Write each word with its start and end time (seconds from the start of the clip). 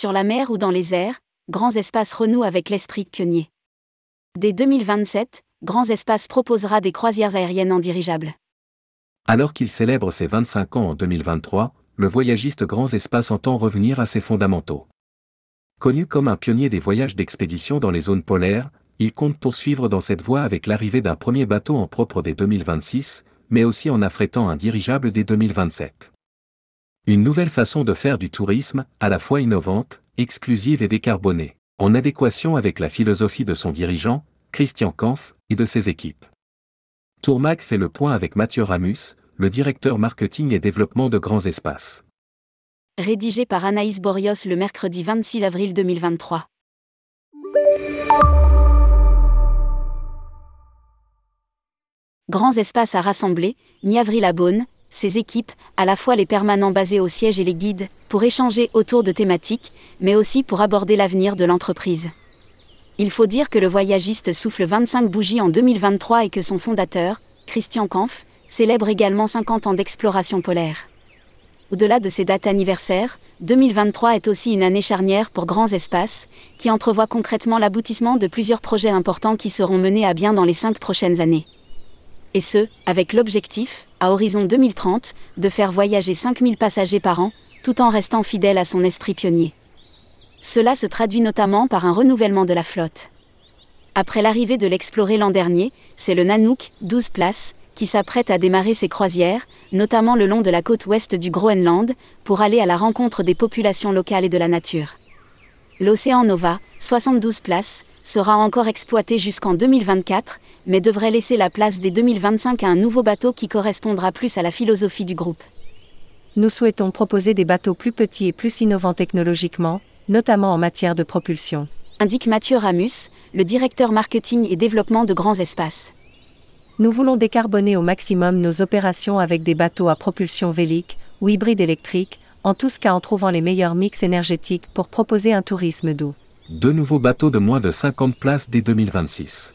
Sur 0.00 0.12
la 0.12 0.24
mer 0.24 0.50
ou 0.50 0.56
dans 0.56 0.70
les 0.70 0.94
airs, 0.94 1.20
Grands 1.50 1.72
Espaces 1.72 2.14
renoue 2.14 2.42
avec 2.42 2.70
l'esprit 2.70 3.04
pionnier. 3.04 3.50
Dès 4.38 4.54
2027, 4.54 5.42
Grands 5.62 5.84
Espaces 5.84 6.26
proposera 6.26 6.80
des 6.80 6.90
croisières 6.90 7.36
aériennes 7.36 7.70
en 7.70 7.80
dirigeable. 7.80 8.32
Alors 9.26 9.52
qu'il 9.52 9.68
célèbre 9.68 10.10
ses 10.10 10.26
25 10.26 10.76
ans 10.76 10.88
en 10.88 10.94
2023, 10.94 11.74
le 11.96 12.06
voyagiste 12.06 12.64
Grands 12.64 12.86
Espaces 12.86 13.30
entend 13.30 13.58
revenir 13.58 14.00
à 14.00 14.06
ses 14.06 14.20
fondamentaux. 14.20 14.86
Connu 15.80 16.06
comme 16.06 16.28
un 16.28 16.38
pionnier 16.38 16.70
des 16.70 16.80
voyages 16.80 17.14
d'expédition 17.14 17.78
dans 17.78 17.90
les 17.90 18.00
zones 18.00 18.22
polaires, 18.22 18.70
il 19.00 19.12
compte 19.12 19.36
poursuivre 19.36 19.90
dans 19.90 20.00
cette 20.00 20.22
voie 20.22 20.40
avec 20.40 20.66
l'arrivée 20.66 21.02
d'un 21.02 21.14
premier 21.14 21.44
bateau 21.44 21.76
en 21.76 21.88
propre 21.88 22.22
dès 22.22 22.32
2026, 22.32 23.24
mais 23.50 23.64
aussi 23.64 23.90
en 23.90 24.00
affrétant 24.00 24.48
un 24.48 24.56
dirigeable 24.56 25.12
dès 25.12 25.24
2027. 25.24 26.10
Une 27.06 27.22
nouvelle 27.22 27.48
façon 27.48 27.82
de 27.82 27.94
faire 27.94 28.18
du 28.18 28.28
tourisme, 28.28 28.84
à 29.00 29.08
la 29.08 29.18
fois 29.18 29.40
innovante, 29.40 30.02
exclusive 30.18 30.82
et 30.82 30.88
décarbonée, 30.88 31.56
en 31.78 31.94
adéquation 31.94 32.56
avec 32.56 32.78
la 32.78 32.90
philosophie 32.90 33.46
de 33.46 33.54
son 33.54 33.70
dirigeant, 33.70 34.24
Christian 34.52 34.92
Kampf, 34.92 35.34
et 35.48 35.56
de 35.56 35.64
ses 35.64 35.88
équipes. 35.88 36.26
Tourmac 37.22 37.62
fait 37.62 37.78
le 37.78 37.88
point 37.88 38.12
avec 38.12 38.36
Mathieu 38.36 38.62
Ramus, 38.62 39.16
le 39.36 39.48
directeur 39.48 39.98
marketing 39.98 40.52
et 40.52 40.58
développement 40.58 41.08
de 41.08 41.16
Grands 41.16 41.46
Espaces. 41.46 42.04
Rédigé 42.98 43.46
par 43.46 43.64
Anaïs 43.64 44.00
Borios 44.00 44.44
le 44.44 44.56
mercredi 44.56 45.02
26 45.02 45.42
avril 45.42 45.72
2023. 45.72 46.46
Grands 52.28 52.52
Espaces 52.52 52.94
à 52.94 53.00
rassembler, 53.00 53.56
mi-avril 53.82 54.24
à 54.24 54.34
Beaune, 54.34 54.66
ses 54.90 55.18
équipes, 55.18 55.52
à 55.76 55.84
la 55.84 55.96
fois 55.96 56.16
les 56.16 56.26
permanents 56.26 56.72
basés 56.72 57.00
au 57.00 57.08
siège 57.08 57.38
et 57.40 57.44
les 57.44 57.54
guides, 57.54 57.88
pour 58.08 58.22
échanger 58.24 58.70
autour 58.74 59.04
de 59.04 59.12
thématiques, 59.12 59.72
mais 60.00 60.16
aussi 60.16 60.42
pour 60.42 60.60
aborder 60.60 60.96
l'avenir 60.96 61.36
de 61.36 61.44
l'entreprise. 61.44 62.08
Il 62.98 63.10
faut 63.10 63.26
dire 63.26 63.48
que 63.48 63.58
le 63.58 63.68
voyagiste 63.68 64.32
souffle 64.32 64.64
25 64.64 65.08
bougies 65.08 65.40
en 65.40 65.48
2023 65.48 66.26
et 66.26 66.28
que 66.28 66.42
son 66.42 66.58
fondateur, 66.58 67.22
Christian 67.46 67.86
Kampf, 67.86 68.26
célèbre 68.46 68.88
également 68.88 69.26
50 69.26 69.68
ans 69.68 69.74
d'exploration 69.74 70.42
polaire. 70.42 70.76
Au-delà 71.70 72.00
de 72.00 72.08
ces 72.08 72.24
dates 72.24 72.48
anniversaires, 72.48 73.20
2023 73.40 74.16
est 74.16 74.26
aussi 74.26 74.52
une 74.52 74.64
année 74.64 74.82
charnière 74.82 75.30
pour 75.30 75.46
Grands 75.46 75.68
Espaces, 75.68 76.28
qui 76.58 76.68
entrevoit 76.68 77.06
concrètement 77.06 77.58
l'aboutissement 77.58 78.16
de 78.16 78.26
plusieurs 78.26 78.60
projets 78.60 78.90
importants 78.90 79.36
qui 79.36 79.50
seront 79.50 79.78
menés 79.78 80.04
à 80.04 80.12
bien 80.12 80.32
dans 80.32 80.44
les 80.44 80.52
cinq 80.52 80.80
prochaines 80.80 81.20
années. 81.20 81.46
Et 82.34 82.40
ce, 82.40 82.66
avec 82.86 83.12
l'objectif, 83.12 83.86
à 84.00 84.12
horizon 84.12 84.44
2030, 84.44 85.12
de 85.36 85.48
faire 85.48 85.72
voyager 85.72 86.14
5000 86.14 86.56
passagers 86.56 87.00
par 87.00 87.20
an, 87.20 87.32
tout 87.62 87.80
en 87.80 87.90
restant 87.90 88.22
fidèle 88.22 88.58
à 88.58 88.64
son 88.64 88.82
esprit 88.82 89.14
pionnier. 89.14 89.52
Cela 90.40 90.74
se 90.74 90.86
traduit 90.86 91.20
notamment 91.20 91.68
par 91.68 91.84
un 91.84 91.92
renouvellement 91.92 92.46
de 92.46 92.54
la 92.54 92.62
flotte. 92.62 93.10
Après 93.94 94.22
l'arrivée 94.22 94.56
de 94.56 94.66
l'exploré 94.66 95.18
l'an 95.18 95.30
dernier, 95.30 95.72
c'est 95.96 96.14
le 96.14 96.24
Nanook, 96.24 96.70
12 96.80 97.10
places, 97.10 97.54
qui 97.74 97.86
s'apprête 97.86 98.30
à 98.30 98.38
démarrer 98.38 98.74
ses 98.74 98.88
croisières, 98.88 99.46
notamment 99.72 100.14
le 100.14 100.26
long 100.26 100.42
de 100.42 100.50
la 100.50 100.62
côte 100.62 100.86
ouest 100.86 101.14
du 101.14 101.30
Groenland, 101.30 101.92
pour 102.24 102.40
aller 102.40 102.60
à 102.60 102.66
la 102.66 102.76
rencontre 102.76 103.22
des 103.22 103.34
populations 103.34 103.92
locales 103.92 104.24
et 104.24 104.28
de 104.28 104.38
la 104.38 104.48
nature. 104.48 104.99
L'Océan 105.82 106.24
Nova, 106.24 106.60
72 106.78 107.40
places, 107.40 107.86
sera 108.02 108.36
encore 108.36 108.68
exploité 108.68 109.16
jusqu'en 109.16 109.54
2024, 109.54 110.38
mais 110.66 110.82
devrait 110.82 111.10
laisser 111.10 111.38
la 111.38 111.48
place 111.48 111.80
dès 111.80 111.90
2025 111.90 112.62
à 112.62 112.66
un 112.66 112.76
nouveau 112.76 113.02
bateau 113.02 113.32
qui 113.32 113.48
correspondra 113.48 114.12
plus 114.12 114.36
à 114.36 114.42
la 114.42 114.50
philosophie 114.50 115.06
du 115.06 115.14
groupe. 115.14 115.42
Nous 116.36 116.50
souhaitons 116.50 116.90
proposer 116.90 117.32
des 117.32 117.46
bateaux 117.46 117.72
plus 117.72 117.92
petits 117.92 118.26
et 118.26 118.32
plus 118.34 118.60
innovants 118.60 118.92
technologiquement, 118.92 119.80
notamment 120.10 120.52
en 120.52 120.58
matière 120.58 120.94
de 120.94 121.02
propulsion. 121.02 121.66
Indique 121.98 122.26
Mathieu 122.26 122.58
Ramus, 122.58 123.08
le 123.32 123.44
directeur 123.44 123.90
marketing 123.90 124.46
et 124.50 124.56
développement 124.56 125.06
de 125.06 125.14
Grands 125.14 125.38
Espaces. 125.38 125.94
Nous 126.78 126.92
voulons 126.92 127.16
décarboner 127.16 127.78
au 127.78 127.82
maximum 127.82 128.38
nos 128.38 128.60
opérations 128.60 129.18
avec 129.18 129.42
des 129.42 129.54
bateaux 129.54 129.88
à 129.88 129.96
propulsion 129.96 130.50
vélique 130.50 130.98
ou 131.22 131.30
hybride 131.30 131.62
électrique, 131.62 132.18
en 132.44 132.54
tous 132.54 132.78
cas 132.78 132.94
en 132.94 133.00
trouvant 133.00 133.30
les 133.30 133.40
meilleurs 133.40 133.74
mix 133.74 134.02
énergétiques 134.02 134.68
pour 134.72 134.88
proposer 134.88 135.32
un 135.32 135.42
tourisme 135.42 135.94
doux. 135.94 136.14
Deux 136.48 136.72
nouveaux 136.72 136.98
bateaux 136.98 137.30
de 137.30 137.38
moins 137.38 137.60
de 137.60 137.70
50 137.70 138.16
places 138.16 138.50
dès 138.50 138.62
2026. 138.62 139.54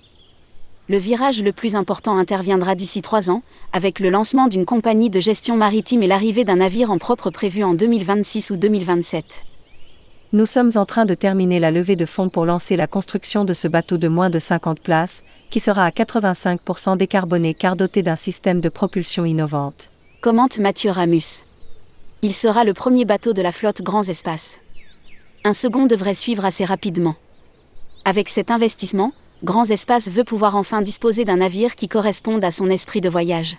Le 0.87 0.97
virage 0.97 1.41
le 1.41 1.51
plus 1.51 1.75
important 1.75 2.17
interviendra 2.17 2.75
d'ici 2.75 3.01
trois 3.01 3.31
ans, 3.31 3.41
avec 3.73 3.99
le 3.99 4.11
lancement 4.11 4.47
d'une 4.47 4.65
compagnie 4.65 5.09
de 5.09 5.19
gestion 5.19 5.57
maritime 5.57 6.03
et 6.03 6.07
l'arrivée 6.07 6.45
d'un 6.45 6.57
navire 6.57 6.91
en 6.91 6.99
propre 6.99 7.31
prévu 7.31 7.63
en 7.63 7.73
2026 7.73 8.51
ou 8.51 8.57
2027. 8.57 9.25
Nous 10.33 10.45
sommes 10.45 10.71
en 10.75 10.85
train 10.85 11.05
de 11.05 11.15
terminer 11.15 11.59
la 11.59 11.71
levée 11.71 11.95
de 11.95 12.05
fonds 12.05 12.29
pour 12.29 12.45
lancer 12.45 12.75
la 12.75 12.87
construction 12.87 13.45
de 13.45 13.53
ce 13.53 13.67
bateau 13.67 13.97
de 13.97 14.07
moins 14.07 14.29
de 14.29 14.37
50 14.37 14.79
places, 14.79 15.23
qui 15.49 15.59
sera 15.59 15.85
à 15.85 15.89
85% 15.89 16.97
décarboné 16.97 17.55
car 17.55 17.75
doté 17.75 18.03
d'un 18.03 18.15
système 18.15 18.61
de 18.61 18.69
propulsion 18.69 19.25
innovante. 19.25 19.89
Commente 20.21 20.59
Mathieu 20.59 20.91
Ramus. 20.91 21.43
Il 22.27 22.33
sera 22.33 22.63
le 22.63 22.73
premier 22.73 23.05
bateau 23.05 23.33
de 23.33 23.41
la 23.43 23.51
flotte 23.51 23.83
Grands 23.83 24.09
Espaces. 24.09 24.57
Un 25.43 25.53
second 25.53 25.85
devrait 25.85 26.15
suivre 26.15 26.43
assez 26.43 26.65
rapidement. 26.65 27.13
Avec 28.03 28.29
cet 28.29 28.49
investissement, 28.49 29.13
Grands 29.43 29.69
Espaces 29.69 30.09
veut 30.09 30.23
pouvoir 30.23 30.55
enfin 30.55 30.81
disposer 30.81 31.23
d'un 31.23 31.35
navire 31.35 31.75
qui 31.75 31.87
corresponde 31.87 32.43
à 32.43 32.49
son 32.49 32.71
esprit 32.71 32.99
de 32.99 33.09
voyage. 33.09 33.57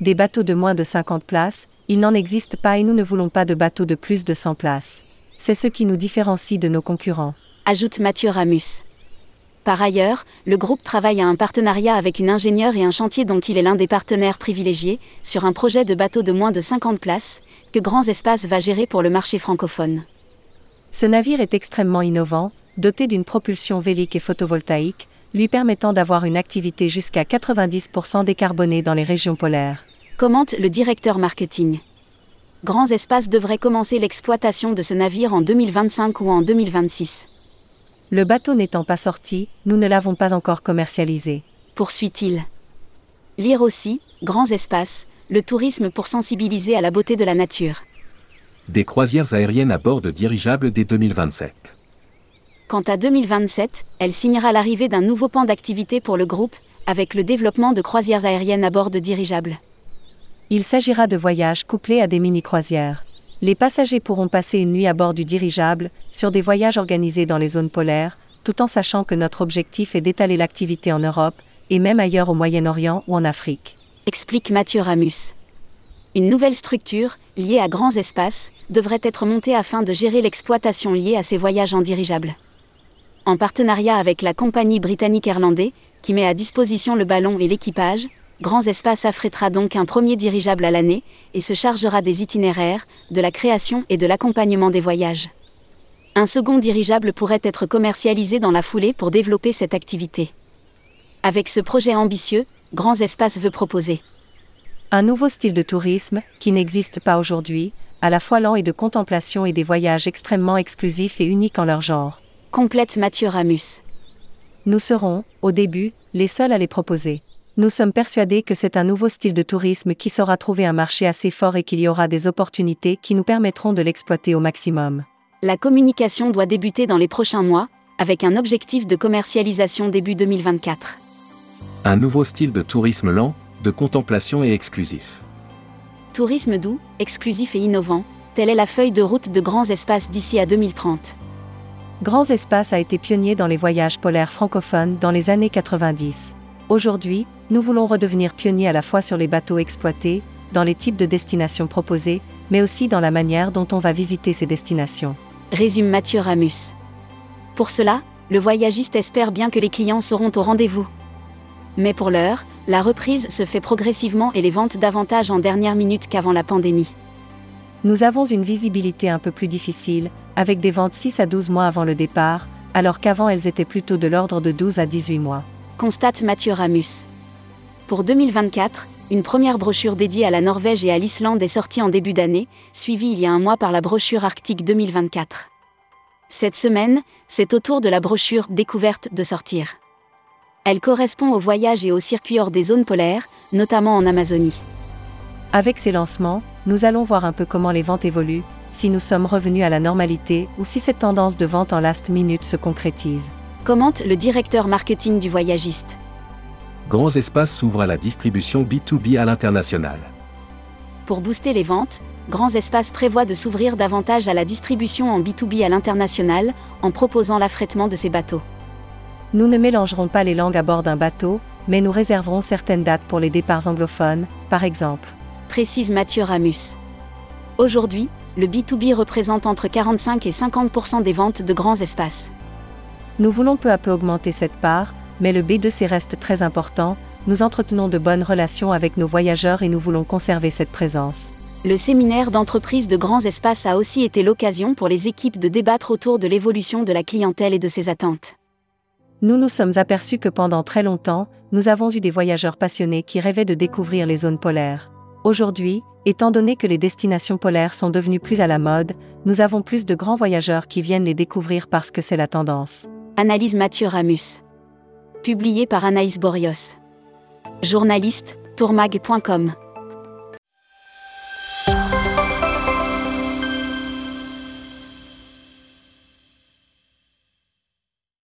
Des 0.00 0.14
bateaux 0.14 0.44
de 0.44 0.54
moins 0.54 0.76
de 0.76 0.84
50 0.84 1.24
places, 1.24 1.66
il 1.88 1.98
n'en 1.98 2.14
existe 2.14 2.54
pas 2.54 2.78
et 2.78 2.84
nous 2.84 2.94
ne 2.94 3.02
voulons 3.02 3.28
pas 3.28 3.44
de 3.44 3.54
bateaux 3.54 3.84
de 3.84 3.96
plus 3.96 4.24
de 4.24 4.32
100 4.32 4.54
places. 4.54 5.02
C'est 5.36 5.56
ce 5.56 5.66
qui 5.66 5.84
nous 5.84 5.96
différencie 5.96 6.60
de 6.60 6.68
nos 6.68 6.82
concurrents. 6.82 7.34
Ajoute 7.66 7.98
Mathieu 7.98 8.30
Ramus. 8.30 8.84
Par 9.64 9.80
ailleurs, 9.80 10.24
le 10.44 10.56
groupe 10.56 10.82
travaille 10.82 11.20
à 11.20 11.26
un 11.26 11.36
partenariat 11.36 11.94
avec 11.94 12.18
une 12.18 12.30
ingénieure 12.30 12.76
et 12.76 12.82
un 12.82 12.90
chantier 12.90 13.24
dont 13.24 13.38
il 13.38 13.56
est 13.56 13.62
l'un 13.62 13.76
des 13.76 13.86
partenaires 13.86 14.38
privilégiés, 14.38 14.98
sur 15.22 15.44
un 15.44 15.52
projet 15.52 15.84
de 15.84 15.94
bateau 15.94 16.22
de 16.22 16.32
moins 16.32 16.50
de 16.50 16.60
50 16.60 16.98
places, 16.98 17.42
que 17.72 17.78
Grands 17.78 18.02
Espaces 18.02 18.46
va 18.46 18.58
gérer 18.58 18.86
pour 18.86 19.02
le 19.02 19.10
marché 19.10 19.38
francophone. 19.38 20.02
Ce 20.90 21.06
navire 21.06 21.40
est 21.40 21.54
extrêmement 21.54 22.02
innovant, 22.02 22.50
doté 22.76 23.06
d'une 23.06 23.24
propulsion 23.24 23.78
vélique 23.78 24.16
et 24.16 24.20
photovoltaïque, 24.20 25.08
lui 25.32 25.46
permettant 25.46 25.92
d'avoir 25.92 26.24
une 26.24 26.36
activité 26.36 26.88
jusqu'à 26.88 27.22
90% 27.22 28.24
décarbonée 28.24 28.82
dans 28.82 28.94
les 28.94 29.04
régions 29.04 29.36
polaires. 29.36 29.84
Commente 30.18 30.54
le 30.58 30.68
directeur 30.70 31.18
marketing. 31.18 31.78
Grands 32.64 32.86
Espaces 32.86 33.28
devrait 33.28 33.58
commencer 33.58 33.98
l'exploitation 33.98 34.72
de 34.72 34.82
ce 34.82 34.94
navire 34.94 35.34
en 35.34 35.40
2025 35.40 36.20
ou 36.20 36.30
en 36.30 36.42
2026. 36.42 37.26
Le 38.12 38.24
bateau 38.24 38.54
n'étant 38.54 38.84
pas 38.84 38.98
sorti, 38.98 39.48
nous 39.64 39.78
ne 39.78 39.86
l'avons 39.86 40.14
pas 40.14 40.34
encore 40.34 40.62
commercialisé. 40.62 41.42
Poursuit-il. 41.74 42.42
Lire 43.38 43.62
aussi, 43.62 44.02
Grands 44.22 44.44
Espaces, 44.44 45.06
le 45.30 45.42
tourisme 45.42 45.90
pour 45.90 46.08
sensibiliser 46.08 46.76
à 46.76 46.82
la 46.82 46.90
beauté 46.90 47.16
de 47.16 47.24
la 47.24 47.34
nature. 47.34 47.84
Des 48.68 48.84
croisières 48.84 49.32
aériennes 49.32 49.72
à 49.72 49.78
bord 49.78 50.02
de 50.02 50.10
dirigeables 50.10 50.72
dès 50.72 50.84
2027. 50.84 51.74
Quant 52.68 52.82
à 52.82 52.98
2027, 52.98 53.86
elle 53.98 54.12
signera 54.12 54.52
l'arrivée 54.52 54.90
d'un 54.90 55.00
nouveau 55.00 55.28
pan 55.28 55.46
d'activité 55.46 56.02
pour 56.02 56.18
le 56.18 56.26
groupe, 56.26 56.54
avec 56.86 57.14
le 57.14 57.24
développement 57.24 57.72
de 57.72 57.80
croisières 57.80 58.26
aériennes 58.26 58.64
à 58.64 58.68
bord 58.68 58.90
de 58.90 58.98
dirigeables. 58.98 59.56
Il 60.50 60.64
s'agira 60.64 61.06
de 61.06 61.16
voyages 61.16 61.64
couplés 61.64 62.02
à 62.02 62.08
des 62.08 62.18
mini-croisières. 62.18 63.06
Les 63.42 63.54
passagers 63.54 64.00
pourront 64.00 64.28
passer 64.28 64.58
une 64.58 64.72
nuit 64.72 64.86
à 64.86 64.94
bord 64.94 65.14
du 65.14 65.24
dirigeable, 65.24 65.90
sur 66.10 66.30
des 66.30 66.40
voyages 66.40 66.78
organisés 66.78 67.26
dans 67.26 67.38
les 67.38 67.48
zones 67.48 67.70
polaires, 67.70 68.16
tout 68.44 68.62
en 68.62 68.66
sachant 68.66 69.04
que 69.04 69.14
notre 69.14 69.40
objectif 69.42 69.94
est 69.94 70.00
d'étaler 70.00 70.36
l'activité 70.36 70.92
en 70.92 71.00
Europe, 71.00 71.42
et 71.68 71.78
même 71.78 72.00
ailleurs 72.00 72.28
au 72.28 72.34
Moyen-Orient 72.34 73.02
ou 73.08 73.16
en 73.16 73.24
Afrique. 73.24 73.76
Explique 74.06 74.50
Mathieu 74.50 74.80
Ramus. 74.80 75.34
Une 76.14 76.28
nouvelle 76.28 76.54
structure, 76.54 77.18
liée 77.36 77.58
à 77.58 77.68
grands 77.68 77.90
espaces, 77.90 78.52
devrait 78.70 79.00
être 79.02 79.26
montée 79.26 79.54
afin 79.54 79.82
de 79.82 79.92
gérer 79.92 80.22
l'exploitation 80.22 80.92
liée 80.92 81.16
à 81.16 81.22
ces 81.22 81.36
voyages 81.36 81.74
en 81.74 81.82
dirigeable 81.82 82.36
en 83.26 83.36
partenariat 83.36 83.96
avec 83.96 84.22
la 84.22 84.34
compagnie 84.34 84.80
britannique 84.80 85.26
Airlandais, 85.26 85.72
qui 86.02 86.14
met 86.14 86.26
à 86.26 86.34
disposition 86.34 86.94
le 86.94 87.04
ballon 87.04 87.38
et 87.38 87.46
l'équipage, 87.48 88.08
Grands 88.42 88.66
Espaces 88.66 89.04
affrétera 89.04 89.50
donc 89.50 89.76
un 89.76 89.84
premier 89.84 90.16
dirigeable 90.16 90.64
à 90.64 90.72
l'année 90.72 91.04
et 91.32 91.40
se 91.40 91.54
chargera 91.54 92.02
des 92.02 92.22
itinéraires, 92.22 92.88
de 93.12 93.20
la 93.20 93.30
création 93.30 93.84
et 93.88 93.96
de 93.96 94.04
l'accompagnement 94.04 94.68
des 94.68 94.80
voyages. 94.80 95.30
Un 96.16 96.26
second 96.26 96.58
dirigeable 96.58 97.12
pourrait 97.12 97.40
être 97.44 97.66
commercialisé 97.66 98.40
dans 98.40 98.50
la 98.50 98.62
foulée 98.62 98.94
pour 98.94 99.12
développer 99.12 99.52
cette 99.52 99.74
activité. 99.74 100.32
Avec 101.22 101.48
ce 101.48 101.60
projet 101.60 101.94
ambitieux, 101.94 102.44
Grands 102.74 102.96
Espaces 102.96 103.38
veut 103.38 103.52
proposer 103.52 104.02
un 104.90 105.02
nouveau 105.02 105.28
style 105.28 105.54
de 105.54 105.62
tourisme, 105.62 106.20
qui 106.40 106.50
n'existe 106.50 106.98
pas 107.00 107.18
aujourd'hui, 107.18 107.72
à 108.02 108.10
la 108.10 108.18
fois 108.18 108.40
lent 108.40 108.56
et 108.56 108.64
de 108.64 108.72
contemplation 108.72 109.46
et 109.46 109.52
des 109.52 109.62
voyages 109.62 110.08
extrêmement 110.08 110.56
exclusifs 110.56 111.20
et 111.20 111.24
uniques 111.24 111.60
en 111.60 111.64
leur 111.64 111.80
genre 111.80 112.20
complète 112.50 112.96
Mathieu 112.96 113.28
Ramus. 113.28 113.82
Nous 114.66 114.80
serons, 114.80 115.22
au 115.42 115.52
début, 115.52 115.92
les 116.12 116.28
seuls 116.28 116.52
à 116.52 116.58
les 116.58 116.66
proposer. 116.66 117.22
Nous 117.58 117.68
sommes 117.68 117.92
persuadés 117.92 118.42
que 118.42 118.54
c'est 118.54 118.78
un 118.78 118.84
nouveau 118.84 119.10
style 119.10 119.34
de 119.34 119.42
tourisme 119.42 119.94
qui 119.94 120.08
saura 120.08 120.38
trouver 120.38 120.64
un 120.64 120.72
marché 120.72 121.06
assez 121.06 121.30
fort 121.30 121.54
et 121.54 121.62
qu'il 121.62 121.80
y 121.80 121.88
aura 121.88 122.08
des 122.08 122.26
opportunités 122.26 122.96
qui 122.96 123.14
nous 123.14 123.24
permettront 123.24 123.74
de 123.74 123.82
l'exploiter 123.82 124.34
au 124.34 124.40
maximum. 124.40 125.04
La 125.42 125.58
communication 125.58 126.30
doit 126.30 126.46
débuter 126.46 126.86
dans 126.86 126.96
les 126.96 127.08
prochains 127.08 127.42
mois, 127.42 127.68
avec 127.98 128.24
un 128.24 128.36
objectif 128.36 128.86
de 128.86 128.96
commercialisation 128.96 129.90
début 129.90 130.14
2024. 130.14 130.96
Un 131.84 131.96
nouveau 131.96 132.24
style 132.24 132.52
de 132.52 132.62
tourisme 132.62 133.10
lent, 133.10 133.34
de 133.62 133.70
contemplation 133.70 134.42
et 134.42 134.52
exclusif. 134.52 135.20
Tourisme 136.14 136.56
doux, 136.56 136.80
exclusif 137.00 137.54
et 137.54 137.58
innovant, 137.58 138.04
telle 138.34 138.48
est 138.48 138.54
la 138.54 138.66
feuille 138.66 138.92
de 138.92 139.02
route 139.02 139.30
de 139.30 139.40
grands 139.42 139.68
espaces 139.68 140.08
d'ici 140.08 140.38
à 140.38 140.46
2030. 140.46 141.16
Grands 142.02 142.24
Espaces 142.24 142.72
a 142.72 142.78
été 142.78 142.96
pionnier 142.96 143.34
dans 143.34 143.46
les 143.46 143.58
voyages 143.58 143.98
polaires 143.98 144.32
francophones 144.32 144.96
dans 144.98 145.10
les 145.10 145.28
années 145.28 145.50
90. 145.50 146.34
Aujourd'hui, 146.68 147.26
nous 147.50 147.60
voulons 147.60 147.86
redevenir 147.86 148.34
pionniers 148.34 148.68
à 148.68 148.72
la 148.72 148.82
fois 148.82 149.02
sur 149.02 149.16
les 149.16 149.26
bateaux 149.26 149.58
exploités, 149.58 150.22
dans 150.52 150.62
les 150.62 150.74
types 150.74 150.96
de 150.96 151.06
destinations 151.06 151.66
proposées, 151.66 152.20
mais 152.50 152.62
aussi 152.62 152.88
dans 152.88 153.00
la 153.00 153.10
manière 153.10 153.52
dont 153.52 153.66
on 153.72 153.78
va 153.78 153.92
visiter 153.92 154.32
ces 154.32 154.46
destinations. 154.46 155.16
Résume 155.52 155.88
Mathieu 155.88 156.20
Ramus. 156.20 156.72
Pour 157.56 157.70
cela, 157.70 158.02
le 158.30 158.38
voyagiste 158.38 158.96
espère 158.96 159.32
bien 159.32 159.50
que 159.50 159.58
les 159.58 159.68
clients 159.68 160.00
seront 160.00 160.32
au 160.34 160.42
rendez-vous. 160.42 160.86
Mais 161.76 161.94
pour 161.94 162.10
l'heure, 162.10 162.44
la 162.66 162.80
reprise 162.80 163.28
se 163.28 163.44
fait 163.44 163.60
progressivement 163.60 164.32
et 164.32 164.42
les 164.42 164.50
ventes 164.50 164.76
davantage 164.76 165.30
en 165.30 165.38
dernière 165.38 165.74
minute 165.74 166.06
qu'avant 166.08 166.32
la 166.32 166.44
pandémie. 166.44 166.94
Nous 167.84 168.04
avons 168.04 168.24
une 168.24 168.42
visibilité 168.42 169.10
un 169.10 169.18
peu 169.18 169.32
plus 169.32 169.48
difficile, 169.48 170.10
avec 170.36 170.60
des 170.60 170.70
ventes 170.70 170.94
6 170.94 171.18
à 171.20 171.26
12 171.26 171.50
mois 171.50 171.66
avant 171.66 171.84
le 171.84 171.94
départ, 171.94 172.46
alors 172.74 173.00
qu'avant 173.00 173.28
elles 173.28 173.48
étaient 173.48 173.64
plutôt 173.64 173.96
de 173.96 174.06
l'ordre 174.06 174.40
de 174.40 174.52
12 174.52 174.78
à 174.78 174.86
18 174.86 175.18
mois. 175.18 175.42
Constate 175.82 176.22
Mathieu 176.22 176.52
Ramus. 176.52 177.04
Pour 177.88 178.04
2024, 178.04 178.86
une 179.10 179.24
première 179.24 179.58
brochure 179.58 179.96
dédiée 179.96 180.24
à 180.24 180.30
la 180.30 180.40
Norvège 180.40 180.84
et 180.84 180.92
à 180.92 180.98
l'Islande 180.98 181.42
est 181.42 181.48
sortie 181.48 181.82
en 181.82 181.88
début 181.88 182.12
d'année, 182.12 182.46
suivie 182.72 183.10
il 183.10 183.18
y 183.18 183.26
a 183.26 183.32
un 183.32 183.40
mois 183.40 183.56
par 183.56 183.72
la 183.72 183.80
brochure 183.80 184.24
Arctique 184.24 184.64
2024. 184.64 185.50
Cette 186.28 186.54
semaine, 186.54 187.02
c'est 187.26 187.52
au 187.52 187.58
tour 187.58 187.80
de 187.80 187.88
la 187.88 187.98
brochure 187.98 188.46
Découverte 188.48 189.08
de 189.10 189.24
sortir. 189.24 189.70
Elle 190.64 190.78
correspond 190.78 191.32
au 191.32 191.40
voyage 191.40 191.84
et 191.84 191.90
au 191.90 191.98
circuit 191.98 192.38
hors 192.38 192.52
des 192.52 192.62
zones 192.62 192.84
polaires, 192.84 193.26
notamment 193.52 193.96
en 193.96 194.06
Amazonie. 194.06 194.60
Avec 195.52 195.80
ces 195.80 195.90
lancements, 195.90 196.44
nous 196.66 196.84
allons 196.84 197.02
voir 197.02 197.24
un 197.24 197.32
peu 197.32 197.44
comment 197.44 197.72
les 197.72 197.82
ventes 197.82 198.04
évoluent, 198.04 198.44
si 198.70 198.88
nous 198.88 199.00
sommes 199.00 199.26
revenus 199.26 199.64
à 199.64 199.68
la 199.68 199.80
normalité 199.80 200.48
ou 200.60 200.64
si 200.64 200.78
cette 200.78 201.00
tendance 201.00 201.36
de 201.36 201.44
vente 201.44 201.72
en 201.72 201.80
last 201.80 202.08
minute 202.08 202.44
se 202.44 202.56
concrétise. 202.56 203.32
Commente 203.64 204.04
le 204.04 204.16
directeur 204.16 204.66
marketing 204.66 205.20
du 205.20 205.30
voyagiste. 205.30 205.96
Grands 206.88 207.14
espaces 207.14 207.56
s'ouvrent 207.56 207.82
à 207.82 207.86
la 207.86 207.96
distribution 207.96 208.64
B2B 208.64 209.20
à 209.20 209.24
l'international. 209.24 210.00
Pour 211.06 211.20
booster 211.20 211.52
les 211.52 211.62
ventes, 211.62 212.00
Grands 212.28 212.48
Espaces 212.48 212.90
prévoit 212.90 213.24
de 213.24 213.34
s'ouvrir 213.34 213.76
davantage 213.76 214.26
à 214.26 214.34
la 214.34 214.44
distribution 214.44 215.12
en 215.12 215.20
B2B 215.20 215.64
à 215.64 215.68
l'international, 215.68 216.54
en 216.82 216.90
proposant 216.90 217.38
l'affrètement 217.38 217.86
de 217.86 217.94
ces 217.94 218.08
bateaux. 218.08 218.42
Nous 219.32 219.46
ne 219.46 219.58
mélangerons 219.58 220.08
pas 220.08 220.24
les 220.24 220.34
langues 220.34 220.56
à 220.56 220.62
bord 220.62 220.82
d'un 220.82 220.96
bateau, 220.96 221.40
mais 221.68 221.80
nous 221.80 221.92
réserverons 221.92 222.42
certaines 222.42 222.82
dates 222.82 223.02
pour 223.02 223.20
les 223.20 223.30
départs 223.30 223.68
anglophones, 223.68 224.26
par 224.50 224.64
exemple. 224.64 225.08
Précise 225.48 225.92
Mathieu 225.92 226.24
Ramus. 226.24 226.74
Aujourd'hui, 227.58 228.08
le 228.36 228.48
B2B 228.48 228.92
représente 228.94 229.46
entre 229.46 229.68
45 229.68 230.26
et 230.26 230.30
50% 230.30 231.04
des 231.04 231.12
ventes 231.12 231.42
de 231.42 231.52
grands 231.52 231.80
espaces. 231.80 232.32
Nous 233.18 233.30
voulons 233.30 233.56
peu 233.56 233.70
à 233.70 233.78
peu 233.78 233.90
augmenter 233.90 234.32
cette 234.32 234.56
part, 234.56 234.94
mais 235.20 235.32
le 235.32 235.42
B2C 235.42 235.86
reste 235.86 236.18
très 236.18 236.42
important, 236.42 236.96
nous 237.26 237.42
entretenons 237.42 237.88
de 237.88 237.98
bonnes 237.98 238.22
relations 238.22 238.72
avec 238.72 238.96
nos 238.96 239.06
voyageurs 239.06 239.62
et 239.62 239.68
nous 239.68 239.78
voulons 239.78 240.04
conserver 240.04 240.50
cette 240.50 240.72
présence. 240.72 241.32
Le 241.64 241.76
séminaire 241.76 242.32
d'entreprise 242.32 242.88
de 242.88 242.96
grands 242.96 243.20
espaces 243.20 243.66
a 243.66 243.76
aussi 243.76 244.02
été 244.02 244.24
l'occasion 244.24 244.74
pour 244.74 244.88
les 244.88 245.06
équipes 245.06 245.38
de 245.38 245.46
débattre 245.46 245.92
autour 245.92 246.18
de 246.18 246.26
l'évolution 246.26 246.82
de 246.82 246.92
la 246.92 247.04
clientèle 247.04 247.54
et 247.54 247.60
de 247.60 247.68
ses 247.68 247.88
attentes. 247.88 248.34
Nous 249.20 249.36
nous 249.36 249.48
sommes 249.48 249.74
aperçus 249.76 250.18
que 250.18 250.28
pendant 250.28 250.64
très 250.64 250.82
longtemps, 250.82 251.28
nous 251.52 251.68
avons 251.68 251.88
vu 251.88 252.00
des 252.00 252.10
voyageurs 252.10 252.56
passionnés 252.56 253.04
qui 253.04 253.20
rêvaient 253.20 253.44
de 253.44 253.54
découvrir 253.54 254.06
les 254.06 254.16
zones 254.16 254.40
polaires. 254.40 254.90
Aujourd'hui, 255.22 255.82
étant 256.04 256.32
donné 256.32 256.56
que 256.56 256.66
les 256.66 256.78
destinations 256.78 257.38
polaires 257.38 257.74
sont 257.74 257.90
devenues 257.90 258.18
plus 258.18 258.40
à 258.40 258.48
la 258.48 258.58
mode, 258.58 258.94
nous 259.24 259.40
avons 259.40 259.62
plus 259.62 259.86
de 259.86 259.94
grands 259.94 260.16
voyageurs 260.16 260.66
qui 260.66 260.82
viennent 260.82 261.04
les 261.04 261.14
découvrir 261.14 261.68
parce 261.68 261.92
que 261.92 262.02
c'est 262.02 262.16
la 262.16 262.26
tendance. 262.26 262.88
Analyse 263.18 263.54
Mathieu 263.54 263.88
Ramus. 263.88 264.40
Publié 265.22 265.66
par 265.66 265.84
Anaïs 265.84 266.18
Borios. 266.18 266.76
Journaliste, 267.62 268.38
tourmag.com. 268.56 269.52